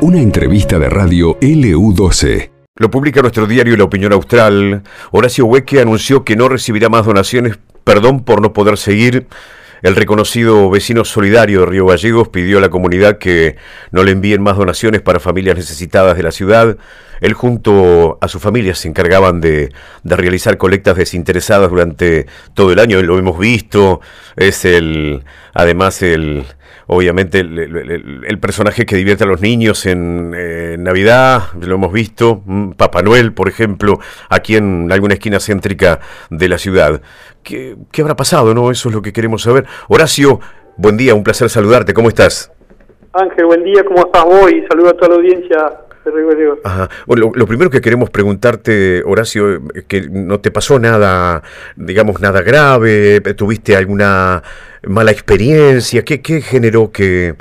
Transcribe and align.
Una 0.00 0.20
entrevista 0.20 0.78
de 0.78 0.88
radio 0.90 1.38
LU12. 1.40 2.50
Lo 2.76 2.90
publica 2.90 3.20
nuestro 3.20 3.46
diario 3.46 3.76
La 3.76 3.84
Opinión 3.84 4.12
Austral. 4.12 4.82
Horacio 5.12 5.46
Hueque 5.46 5.80
anunció 5.80 6.24
que 6.24 6.34
no 6.34 6.48
recibirá 6.48 6.88
más 6.88 7.06
donaciones, 7.06 7.58
perdón 7.84 8.24
por 8.24 8.40
no 8.40 8.52
poder 8.52 8.78
seguir. 8.78 9.28
El 9.82 9.96
reconocido 9.96 10.70
vecino 10.70 11.04
solidario 11.04 11.60
de 11.60 11.66
Río 11.66 11.86
Gallegos 11.86 12.28
pidió 12.28 12.58
a 12.58 12.60
la 12.60 12.68
comunidad 12.68 13.18
que 13.18 13.56
no 13.90 14.04
le 14.04 14.12
envíen 14.12 14.40
más 14.40 14.56
donaciones 14.56 15.02
para 15.02 15.18
familias 15.18 15.56
necesitadas 15.56 16.16
de 16.16 16.22
la 16.22 16.30
ciudad. 16.30 16.76
Él 17.20 17.32
junto 17.34 18.18
a 18.20 18.28
su 18.28 18.38
familia 18.38 18.76
se 18.76 18.88
encargaban 18.88 19.40
de, 19.40 19.72
de 20.04 20.16
realizar 20.16 20.56
colectas 20.56 20.96
desinteresadas 20.96 21.68
durante 21.68 22.26
todo 22.54 22.72
el 22.72 22.78
año. 22.78 23.02
Lo 23.02 23.18
hemos 23.18 23.38
visto. 23.38 24.00
Es 24.36 24.64
el, 24.64 25.24
además 25.52 26.02
el, 26.02 26.44
obviamente 26.86 27.40
el, 27.40 28.38
personaje 28.40 28.86
que 28.86 28.96
divierte 28.96 29.24
a 29.24 29.26
los 29.26 29.40
niños 29.40 29.86
en 29.86 30.32
eh, 30.36 30.76
Navidad, 30.78 31.42
lo 31.60 31.74
hemos 31.74 31.92
visto, 31.92 32.42
mm, 32.44 32.72
Papá 32.72 33.02
Noel, 33.02 33.32
por 33.32 33.48
ejemplo, 33.48 33.98
aquí 34.28 34.56
en 34.56 34.90
alguna 34.90 35.14
esquina 35.14 35.38
céntrica 35.40 36.00
de 36.30 36.48
la 36.48 36.58
ciudad. 36.58 37.00
¿Qué, 37.42 37.76
¿Qué, 37.90 38.02
habrá 38.02 38.16
pasado? 38.16 38.54
no 38.54 38.70
Eso 38.70 38.88
es 38.88 38.94
lo 38.94 39.02
que 39.02 39.12
queremos 39.12 39.42
saber. 39.42 39.66
Horacio, 39.88 40.40
buen 40.76 40.96
día, 40.96 41.14
un 41.14 41.24
placer 41.24 41.48
saludarte, 41.50 41.94
¿cómo 41.94 42.08
estás? 42.08 42.52
Ángel, 43.12 43.46
buen 43.46 43.64
día, 43.64 43.84
¿cómo 43.84 44.06
estás 44.06 44.24
hoy? 44.24 44.64
Saludo 44.68 44.90
a 44.90 44.92
toda 44.94 45.08
la 45.08 45.14
audiencia 45.16 45.70
Ajá. 46.64 46.88
Bueno, 47.06 47.32
lo, 47.34 47.46
primero 47.46 47.70
que 47.70 47.80
queremos 47.80 48.10
preguntarte, 48.10 49.02
Horacio, 49.04 49.62
que 49.88 50.08
no 50.10 50.40
te 50.40 50.50
pasó 50.50 50.78
nada, 50.78 51.42
digamos, 51.76 52.20
nada 52.20 52.42
grave, 52.42 53.20
tuviste 53.36 53.76
alguna 53.76 54.42
mala 54.86 55.10
experiencia, 55.10 56.04
¿qué, 56.04 56.20
qué 56.20 56.40
generó 56.40 56.90
que, 56.90 57.34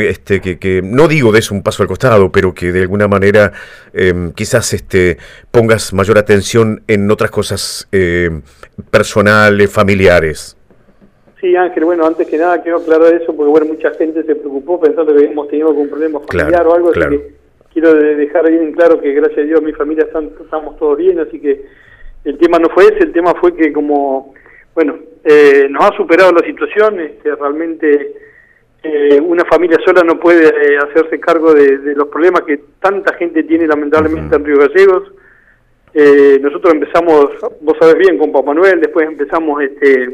este, 0.00 0.40
que, 0.40 0.58
que, 0.58 0.82
no 0.82 1.08
digo 1.08 1.32
des 1.32 1.50
un 1.50 1.62
paso 1.62 1.82
al 1.82 1.88
costado, 1.88 2.30
pero 2.30 2.54
que 2.54 2.72
de 2.72 2.82
alguna 2.82 3.08
manera 3.08 3.52
em, 3.92 4.32
quizás 4.32 4.72
este, 4.74 5.18
pongas 5.50 5.92
mayor 5.92 6.18
atención 6.18 6.82
en 6.86 7.10
otras 7.10 7.30
cosas 7.30 7.88
em, 7.92 8.42
personales, 8.90 9.70
familiares. 9.70 10.56
Sí, 11.40 11.54
Ángel, 11.54 11.84
bueno, 11.84 12.04
antes 12.04 12.26
que 12.26 12.36
nada 12.36 12.60
quiero 12.62 12.78
aclarar 12.78 13.14
eso 13.14 13.34
porque 13.34 13.50
bueno, 13.50 13.66
mucha 13.66 13.90
gente 13.94 14.24
se 14.24 14.34
preocupó 14.34 14.80
pensando 14.80 15.12
que 15.14 15.20
habíamos 15.24 15.48
tenido 15.48 15.68
algún 15.68 15.88
problema 15.88 16.20
familiar 16.20 16.66
o 16.66 16.74
algo, 16.74 16.90
así 16.90 17.00
que 17.00 17.37
quiero 17.80 17.94
dejar 17.94 18.50
bien 18.50 18.72
claro 18.72 19.00
que 19.00 19.12
gracias 19.12 19.38
a 19.38 19.42
Dios 19.42 19.62
mi 19.62 19.72
familia 19.72 20.04
estamos 20.04 20.76
todos 20.78 20.98
bien, 20.98 21.20
así 21.20 21.38
que 21.38 21.64
el 22.24 22.36
tema 22.38 22.58
no 22.58 22.68
fue 22.70 22.86
ese, 22.86 23.04
el 23.04 23.12
tema 23.12 23.34
fue 23.40 23.54
que 23.54 23.72
como, 23.72 24.34
bueno, 24.74 24.98
eh, 25.24 25.68
nos 25.70 25.84
ha 25.84 25.96
superado 25.96 26.32
la 26.32 26.44
situación, 26.44 26.98
este, 26.98 27.34
realmente 27.36 28.14
eh, 28.82 29.20
una 29.20 29.44
familia 29.44 29.78
sola 29.84 30.02
no 30.02 30.18
puede 30.18 30.48
eh, 30.48 30.78
hacerse 30.78 31.20
cargo 31.20 31.54
de, 31.54 31.94
los 31.94 32.08
problemas 32.08 32.42
que 32.42 32.60
tanta 32.80 33.14
gente 33.14 33.44
tiene 33.44 33.68
lamentablemente 33.68 34.34
en 34.34 34.44
Río 34.44 34.58
Gallegos. 34.58 35.12
nosotros 36.42 36.74
empezamos, 36.74 37.26
vos 37.60 37.76
sabés 37.78 37.98
bien, 37.98 38.18
con 38.18 38.32
Papá 38.32 38.48
Manuel, 38.48 38.80
después 38.80 39.06
empezamos 39.06 39.62
este, 39.62 40.08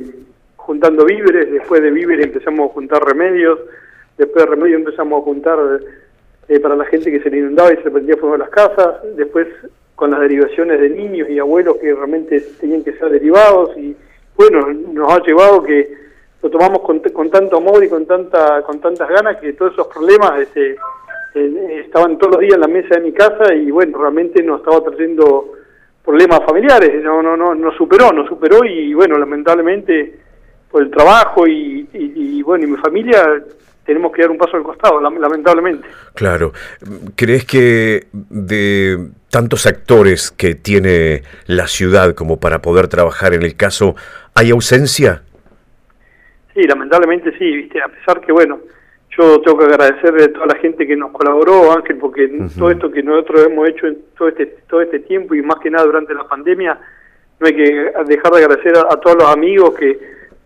juntando 0.56 1.06
víveres, 1.06 1.50
después 1.50 1.80
de 1.80 1.90
víveres 1.90 2.26
empezamos 2.26 2.70
a 2.70 2.74
juntar 2.74 3.02
remedios, 3.02 3.58
después 4.18 4.44
de 4.44 4.50
remedios 4.50 4.80
empezamos 4.80 5.22
a 5.22 5.24
juntar 5.24 5.58
eh, 6.48 6.60
para 6.60 6.76
la 6.76 6.84
gente 6.84 7.10
que 7.10 7.20
se 7.20 7.30
le 7.30 7.38
inundaba 7.38 7.72
y 7.72 7.76
se 7.76 7.84
le 7.84 7.90
prendía 7.90 8.16
fuego 8.16 8.34
a 8.34 8.38
las 8.38 8.50
casas, 8.50 8.96
después 9.16 9.46
con 9.94 10.10
las 10.10 10.20
derivaciones 10.20 10.80
de 10.80 10.90
niños 10.90 11.28
y 11.30 11.38
abuelos 11.38 11.76
que 11.76 11.94
realmente 11.94 12.40
tenían 12.60 12.82
que 12.82 12.92
ser 12.94 13.10
derivados 13.10 13.76
y 13.76 13.96
bueno, 14.36 14.72
nos 14.72 15.12
ha 15.12 15.22
llevado 15.22 15.62
que 15.62 15.94
lo 16.42 16.50
tomamos 16.50 16.80
con, 16.80 16.98
con 16.98 17.30
tanto 17.30 17.56
amor 17.56 17.82
y 17.84 17.88
con 17.88 18.04
tanta 18.04 18.62
con 18.62 18.80
tantas 18.80 19.08
ganas 19.08 19.36
que 19.40 19.52
todos 19.52 19.72
esos 19.72 19.86
problemas 19.86 20.40
este, 20.40 20.76
estaban 21.80 22.18
todos 22.18 22.32
los 22.32 22.40
días 22.40 22.54
en 22.54 22.60
la 22.60 22.68
mesa 22.68 22.96
de 22.96 23.00
mi 23.02 23.12
casa 23.12 23.54
y 23.54 23.70
bueno, 23.70 23.98
realmente 23.98 24.42
nos 24.42 24.60
estaba 24.60 24.82
trayendo 24.82 25.52
problemas 26.04 26.40
familiares, 26.44 27.02
no 27.02 27.22
no 27.22 27.36
no 27.36 27.54
nos 27.54 27.76
superó, 27.76 28.12
nos 28.12 28.28
superó 28.28 28.64
y 28.64 28.92
bueno, 28.92 29.16
lamentablemente 29.16 30.18
por 30.70 30.82
el 30.82 30.90
trabajo 30.90 31.46
y, 31.46 31.88
y 31.92 32.42
bueno, 32.42 32.64
y 32.64 32.66
mi 32.66 32.76
familia 32.78 33.40
tenemos 33.84 34.12
que 34.12 34.22
dar 34.22 34.30
un 34.30 34.38
paso 34.38 34.56
al 34.56 34.62
costado, 34.62 35.00
lamentablemente. 35.00 35.86
Claro. 36.14 36.52
¿Crees 37.16 37.44
que 37.44 38.06
de 38.12 38.98
tantos 39.30 39.66
actores 39.66 40.30
que 40.30 40.54
tiene 40.54 41.22
la 41.46 41.66
ciudad 41.66 42.14
como 42.14 42.40
para 42.40 42.60
poder 42.62 42.88
trabajar 42.88 43.34
en 43.34 43.42
el 43.42 43.56
caso, 43.56 43.94
hay 44.34 44.50
ausencia? 44.50 45.22
Sí, 46.54 46.62
lamentablemente 46.62 47.36
sí, 47.38 47.44
¿viste? 47.56 47.82
a 47.82 47.88
pesar 47.88 48.20
que, 48.20 48.32
bueno, 48.32 48.60
yo 49.16 49.40
tengo 49.40 49.58
que 49.58 49.64
agradecerle 49.66 50.24
a 50.24 50.32
toda 50.32 50.46
la 50.46 50.56
gente 50.56 50.86
que 50.86 50.96
nos 50.96 51.12
colaboró, 51.12 51.72
Ángel, 51.72 51.98
porque 51.98 52.28
todo 52.58 52.70
esto 52.70 52.90
que 52.90 53.02
nosotros 53.02 53.46
hemos 53.46 53.68
hecho 53.68 53.86
en 53.86 53.98
todo 54.16 54.28
este, 54.28 54.46
todo 54.68 54.80
este 54.80 55.00
tiempo 55.00 55.34
y 55.34 55.42
más 55.42 55.58
que 55.60 55.70
nada 55.70 55.84
durante 55.84 56.14
la 56.14 56.24
pandemia, 56.24 56.78
no 57.38 57.46
hay 57.46 57.54
que 57.54 57.92
dejar 58.06 58.32
de 58.32 58.44
agradecer 58.44 58.72
a 58.76 58.96
todos 58.96 59.16
los 59.16 59.32
amigos 59.32 59.74
que 59.74 59.98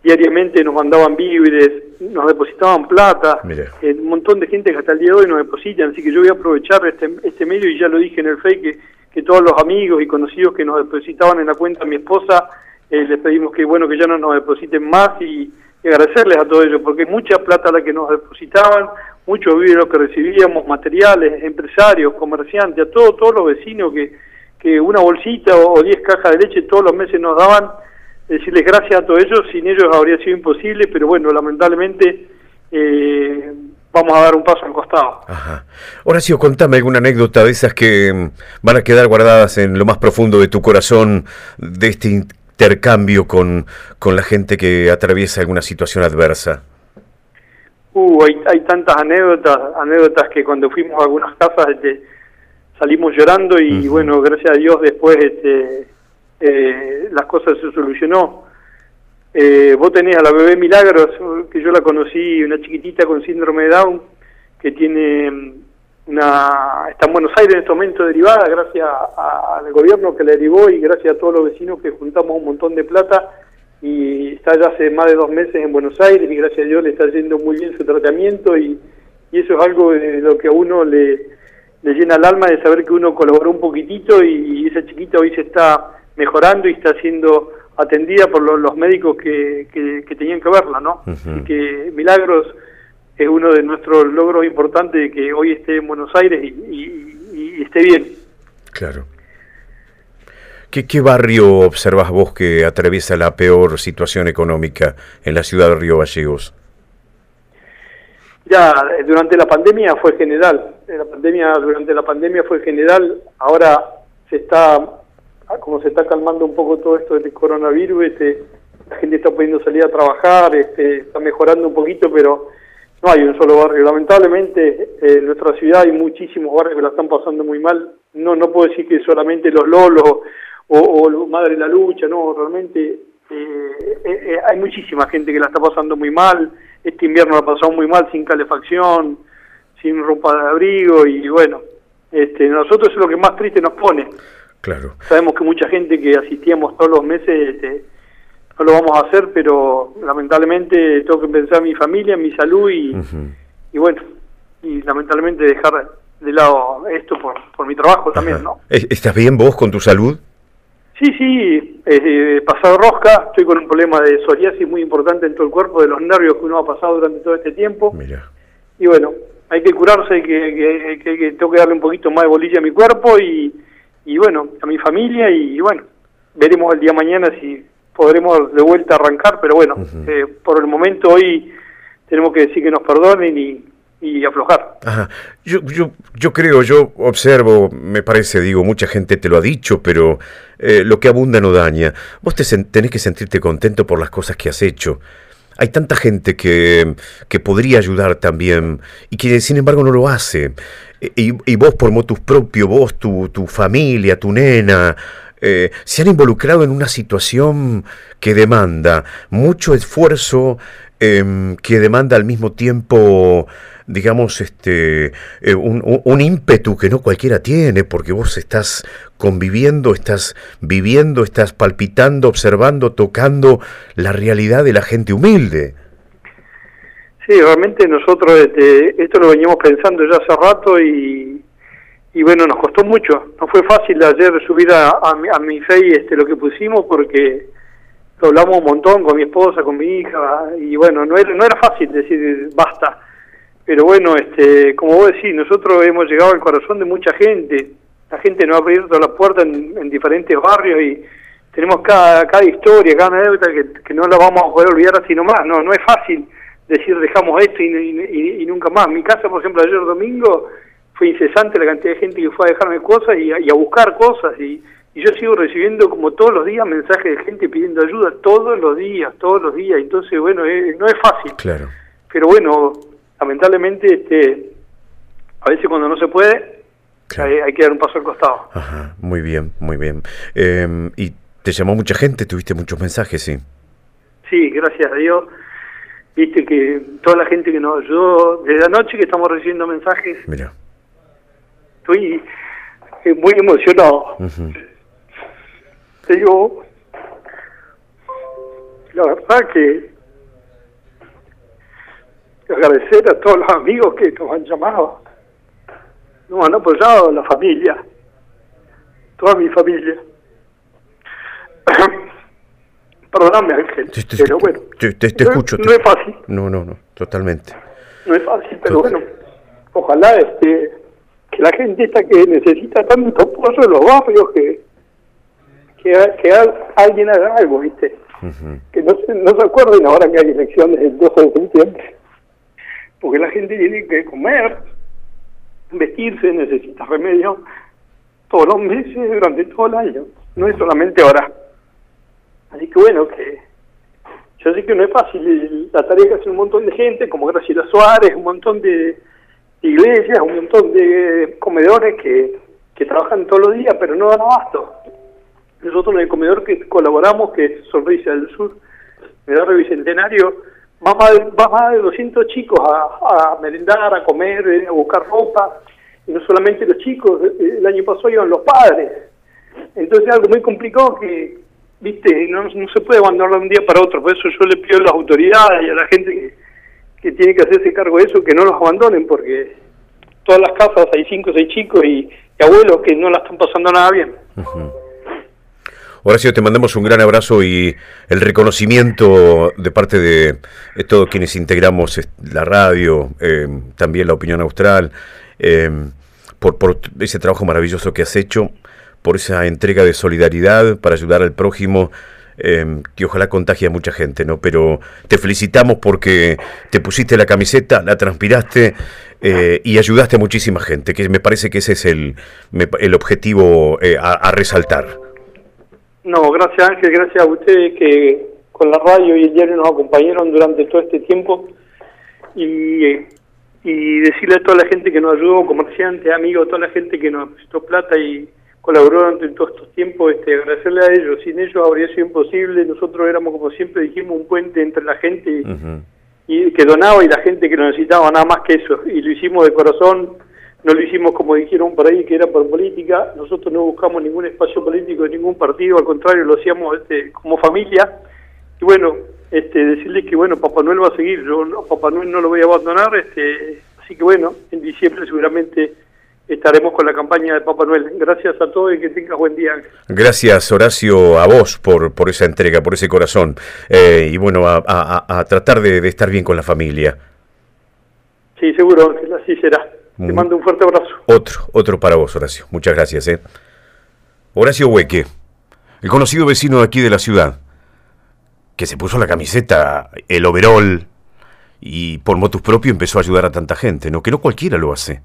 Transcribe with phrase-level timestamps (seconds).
[0.03, 3.41] diariamente nos mandaban víveres, nos depositaban plata,
[3.81, 6.11] eh, un montón de gente que hasta el día de hoy nos depositan, así que
[6.11, 8.79] yo voy a aprovechar este, este medio y ya lo dije en el FEI que,
[9.11, 12.49] que todos los amigos y conocidos que nos depositaban en la cuenta de mi esposa,
[12.89, 15.51] eh, les pedimos que bueno que ya no nos depositen más y,
[15.81, 18.89] agradecerles a todos ellos, porque mucha plata la que nos depositaban,
[19.25, 24.13] mucho víveres que recibíamos, materiales, empresarios, comerciantes, a todos, todos los vecinos que,
[24.59, 27.71] que una bolsita o 10 cajas de leche todos los meses nos daban,
[28.29, 32.27] decirles gracias a todos ellos, sin ellos habría sido imposible, pero bueno, lamentablemente
[32.71, 33.53] eh,
[33.91, 35.21] vamos a dar un paso al costado.
[35.27, 35.65] Ajá.
[36.03, 38.29] Horacio, contame alguna anécdota de esas que mm,
[38.61, 41.25] van a quedar guardadas en lo más profundo de tu corazón,
[41.57, 43.65] de este intercambio con,
[43.97, 46.61] con la gente que atraviesa alguna situación adversa.
[47.93, 52.03] Uh, hay, hay tantas anécdotas, anécdotas que cuando fuimos a algunas casas este,
[52.77, 55.87] salimos llorando y bueno, gracias a Dios después este,
[56.39, 58.45] eh, las cosas se solucionó.
[59.33, 63.63] Eh, vos tenés a la bebé Milagros, que yo la conocí, una chiquitita con síndrome
[63.63, 64.01] de Down,
[64.59, 65.53] que tiene mm,
[66.07, 70.69] una está en Buenos Aires en este momento derivada, gracias al gobierno que la derivó
[70.69, 73.29] y gracias a todos los vecinos que juntamos un montón de plata
[73.81, 76.83] y está ya hace más de dos meses en Buenos Aires y gracias a Dios
[76.83, 78.79] le está yendo muy bien su tratamiento y,
[79.31, 81.27] y eso es algo de lo que a uno le,
[81.83, 85.33] le llena el alma de saber que uno colaboró un poquitito y esa chiquita hoy
[85.35, 90.81] se está mejorando y está siendo atendida por los, médicos que, que, tenían que verla,
[90.81, 91.01] ¿no?
[91.07, 92.47] y que Milagros
[93.17, 97.83] es uno de nuestros logros importantes de que hoy esté en Buenos Aires y, esté
[97.83, 98.07] bien.
[98.71, 99.05] Claro.
[100.69, 105.75] ¿Qué, ¿Qué, barrio observas vos que atraviesa la peor situación económica en la ciudad de
[105.75, 106.53] Río Gallegos?
[108.45, 108.73] Ya,
[109.05, 110.75] durante la pandemia fue general.
[110.87, 113.21] La pandemia, durante la pandemia fue general.
[113.37, 113.85] Ahora
[114.29, 114.98] se está
[115.57, 118.43] como se está calmando un poco todo esto del coronavirus, este,
[118.89, 122.49] la gente está pudiendo salir a trabajar, este, está mejorando un poquito, pero
[123.01, 123.83] no hay un solo barrio.
[123.83, 127.93] Lamentablemente, eh, en nuestra ciudad hay muchísimos barrios que la están pasando muy mal.
[128.13, 130.19] No, no puedo decir que solamente los Lolos
[130.67, 132.99] o, Madre de la Lucha, no, realmente
[133.31, 136.51] eh, hay muchísima gente que la está pasando muy mal,
[136.83, 139.17] este invierno la ha pasado muy mal sin calefacción,
[139.81, 141.61] sin ropa de abrigo y bueno,
[142.11, 144.07] este, nosotros es lo que más triste nos pone.
[144.61, 144.95] Claro.
[145.07, 147.83] Sabemos que mucha gente que asistíamos todos los meses este,
[148.59, 152.31] no lo vamos a hacer, pero lamentablemente tengo que pensar en mi familia, en mi
[152.35, 152.95] salud y,
[153.71, 154.01] y bueno,
[154.61, 158.59] y lamentablemente dejar de lado esto por, por mi trabajo también, ¿no?
[158.69, 160.17] ¿Estás bien vos con tu salud?
[160.99, 165.45] Sí, sí, eh, pasado rosca, estoy con un problema de psoriasis muy importante en todo
[165.45, 167.93] el cuerpo, de los nervios que uno ha pasado durante todo este tiempo.
[167.93, 168.29] Mira.
[168.77, 169.13] Y bueno,
[169.47, 172.61] hay que curarse, hay que, que, tengo que darle un poquito más de bolilla a
[172.61, 173.53] mi cuerpo y,
[174.09, 175.83] y bueno, a mi familia y, bueno,
[176.33, 177.63] veremos el día mañana si
[177.95, 179.75] podremos de vuelta arrancar, pero bueno,
[180.07, 181.53] eh, por el momento hoy
[182.07, 183.63] tenemos que decir que nos perdonen y,
[184.01, 184.79] y aflojar.
[184.83, 185.09] Ajá.
[185.45, 189.83] Yo, yo, yo creo, yo observo, me parece, digo, mucha gente te lo ha dicho,
[189.83, 190.17] pero
[190.57, 191.93] eh, lo que abunda no daña.
[192.23, 195.01] Vos te tenés que sentirte contento por las cosas que has hecho.
[195.59, 196.95] Hay tanta gente que,
[197.27, 198.79] que podría ayudar también
[199.09, 200.53] y que sin embargo no lo hace.
[201.15, 204.95] Y, y vos por motus propio, vos, tu, tu familia, tu nena,
[205.41, 207.85] eh, se han involucrado en una situación
[208.19, 210.57] que demanda mucho esfuerzo,
[210.99, 213.47] em, que demanda al mismo tiempo
[213.89, 218.85] digamos, este, eh, un, ímpetu que no cualquiera tiene, porque vos estás
[219.17, 223.59] conviviendo, estás viviendo, estás palpitando, observando, tocando
[223.95, 225.73] la realidad de la gente humilde.
[227.27, 231.41] Sí, realmente nosotros este, esto lo veníamos pensando ya hace rato y,
[232.13, 233.33] y bueno, nos costó mucho.
[233.39, 237.47] No fue fácil ayer subir a, mi, a mi fe este, lo que pusimos porque
[238.21, 241.57] hablamos un montón con mi esposa, con mi hija y bueno, no era, no era
[241.57, 242.99] fácil decir basta
[243.69, 247.69] pero bueno, este, como vos decís, nosotros hemos llegado al corazón de mucha gente.
[248.09, 251.05] La gente nos ha abierto la puerta en, diferentes barrios y
[251.53, 253.51] tenemos cada, cada historia, cada anécdota
[253.85, 255.45] que, no la vamos a poder olvidar así nomás.
[255.45, 256.27] No, no es fácil
[256.67, 258.87] decir dejamos esto y, nunca más.
[258.87, 260.47] Mi casa, por ejemplo, ayer domingo
[260.99, 264.37] fue incesante la cantidad de gente que fue a dejarme cosas y, a buscar cosas
[264.37, 264.61] y,
[264.93, 268.75] y yo sigo recibiendo como todos los días mensajes de gente pidiendo ayuda, todos los
[268.75, 269.79] días, todos los días.
[269.79, 271.31] Entonces, bueno, no es fácil.
[271.37, 271.69] Claro.
[272.11, 272.73] Pero bueno,
[273.17, 274.49] lamentablemente este
[275.39, 276.63] a veces cuando no se puede
[277.17, 278.49] hay, que dar un paso al costado.
[278.53, 280.03] Ajá, muy bien, muy bien.
[280.35, 282.25] Em, ¿Y te llamó mucha gente?
[282.25, 283.23] ¿Tuviste muchos mensajes?
[283.23, 283.37] Sí.
[284.29, 285.23] Sí, gracias a Dios.
[286.13, 290.17] Viste que toda la gente que nos ayudó, desde anoche que estamos recibiendo mensajes.
[290.27, 290.51] Mira.
[291.79, 292.23] Estoy
[293.05, 294.17] eh, muy emocionado.
[296.05, 296.63] Te digo,
[298.93, 299.91] la verdad que
[302.49, 305.01] agradecer a todos los amigos que nos han llamado,
[306.29, 307.83] nos han apoyado, la familia,
[309.17, 309.97] toda mi familia.
[313.11, 314.59] Perdóname, Ángel, pero bueno.
[314.77, 315.57] Te, escucho.
[315.57, 316.15] No es fácil.
[316.27, 317.53] No, no, no, totalmente.
[318.05, 318.99] No es fácil, pero bueno,
[319.73, 320.78] ojalá este
[321.31, 324.61] que la gente esta que necesita tanto apoyo en los barrios, que,
[325.83, 326.31] que,
[326.75, 327.95] alguien haga algo, ¿viste?
[328.71, 331.99] Que no se, no se acuerden ahora que hay elecciones el 12 de septiembre
[332.99, 334.57] porque la gente tiene que comer,
[335.71, 337.43] vestirse, necesita remedio
[338.29, 340.05] todos los meses, durante todo el año,
[340.35, 341.31] no es solamente ahora.
[342.51, 343.39] Así que bueno, que
[344.39, 347.27] yo sé que no es fácil, la tarea que hace un montón de gente, como
[347.27, 348.97] Graciela Suárez, un montón de
[349.61, 352.39] iglesias, un montón de comedores que,
[352.75, 354.73] que trabajan todos los días, pero no dan abasto.
[355.61, 358.55] Nosotros en el comedor que colaboramos, que es Sonrisa del Sur,
[359.27, 360.35] el Bicentenario,
[360.85, 360.95] va
[361.49, 365.59] más, de 200 chicos a, merendar, a comer, eh, a buscar ropa,
[366.07, 368.91] y no solamente los chicos, eh, el año pasado iban los padres.
[369.75, 371.37] Entonces es algo muy complicado que,
[371.81, 374.57] viste, no, no se puede abandonar de un día para otro, por eso yo le
[374.57, 376.33] pido a las autoridades y a la gente que,
[377.01, 379.55] tiene que hacerse cargo de eso, que no los abandonen, porque
[380.25, 382.09] todas las casas hay cinco o seis chicos y,
[382.41, 384.15] abuelos que no la están pasando nada bien.
[386.03, 387.75] Horacio, te mandamos un gran abrazo y
[388.07, 390.37] el reconocimiento de parte de,
[390.87, 391.99] todos quienes integramos
[392.31, 394.91] la radio, eh, también la opinión austral,
[395.37, 395.69] eh,
[396.39, 398.51] por ese trabajo maravilloso que has hecho,
[399.01, 401.91] por esa entrega de solidaridad para ayudar al prójimo.
[402.41, 404.39] Eh, que ojalá contagie a mucha gente, ¿no?
[404.39, 406.37] Pero te felicitamos porque
[406.69, 408.73] te pusiste la camiseta, la transpiraste
[409.21, 412.15] y ayudaste a muchísima gente, que me parece que ese es el,
[412.79, 414.97] el objetivo a resaltar.
[416.05, 420.31] No, gracias Ángel, gracias a ustedes que con la radio y el diario nos acompañaron
[420.31, 421.47] durante todo este tiempo
[422.35, 422.85] y,
[423.63, 427.11] y decirle a toda la gente que nos ayudó, comerciantes, amigos, toda la gente que
[427.11, 428.27] nos prestó plata y
[428.61, 431.19] colaboró durante todos estos tiempos, este, agradecerle a ellos.
[431.23, 432.65] Sin ellos habría sido imposible.
[432.65, 435.43] Nosotros éramos, como siempre dijimos, un puente entre la gente
[436.27, 438.81] y, que donaba y la gente que lo necesitaba, nada más que eso.
[438.85, 440.17] Y lo hicimos de corazón,
[440.63, 443.13] no lo hicimos como dijeron por ahí, que era por política.
[443.15, 447.37] Nosotros no buscamos ningún espacio político de ningún partido, al contrario, lo hacíamos este, como
[447.37, 448.01] familia.
[448.61, 448.95] Y bueno,
[449.31, 452.29] este, decirles que bueno, Papá Noel va a seguir, yo no, Papá Noel no lo
[452.29, 455.73] voy a abandonar, este, así que bueno, en diciembre seguramente
[456.33, 457.91] estaremos con la campaña de Papá Noel.
[457.95, 459.51] Gracias a todos y que tengas buen día.
[459.87, 463.35] Gracias, Horacio, a vos por, por esa entrega, por ese corazón.
[463.67, 466.97] Eh, y bueno, a, tratar de, estar bien con la familia.
[468.39, 469.69] Sí, seguro, así será.
[469.97, 470.95] Te mando un fuerte abrazo.
[471.07, 472.45] Otro, otro para vos, Horacio.
[472.51, 473.07] Muchas gracias.
[473.09, 473.19] ¿eh?
[474.33, 475.05] Horacio Hueque,
[475.81, 477.39] el conocido vecino de aquí de la ciudad,
[478.55, 480.85] que se puso la camiseta, el overol,
[481.59, 484.01] y por motus propio empezó a ayudar a tanta gente, ¿no?
[484.01, 485.01] Que no cualquiera lo hace.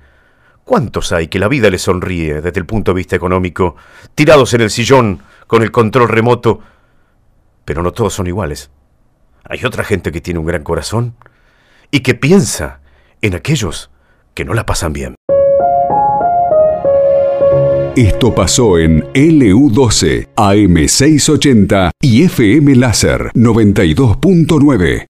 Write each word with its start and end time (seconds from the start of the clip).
¿Cuántos 0.65 1.13
hay 1.13 1.29
que 1.29 1.39
la 1.39 1.49
vida 1.49 1.69
les 1.69 1.83
sonríe 1.83 2.41
desde 2.41 2.59
el 2.59 2.65
punto 2.65 2.93
de 2.93 2.97
vista 2.97 3.17
económico, 3.17 3.77
tirados 4.15 4.55
en 4.55 4.63
el 4.63 4.71
sillón 4.71 5.21
con 5.47 5.63
el 5.63 5.71
control 5.71 6.09
remoto? 6.09 6.61
Pero 7.67 7.83
no 7.83 7.93
todos 7.93 8.15
son 8.15 8.27
iguales. 8.27 8.71
Hay 9.45 9.65
otra 9.67 9.85
gente 9.85 10.11
que 10.11 10.23
tiene 10.23 10.41
un 10.41 10.47
gran 10.47 10.63
corazón 10.63 11.17
y 11.91 12.01
que 12.01 12.15
piensa 12.15 12.81
en 13.21 13.35
aquellos 13.35 13.91
que 14.33 14.47
no 14.47 14.55
la 14.55 14.65
pasan 14.65 14.95
bien. 14.95 15.15
Esto 17.97 18.35
pasó 18.35 18.79
en 18.79 19.05
LU12, 19.13 20.29
AM680 20.35 21.91
y 22.01 22.25
FM 22.25 22.75
Láser 22.75 23.31
92.9. 23.35 25.03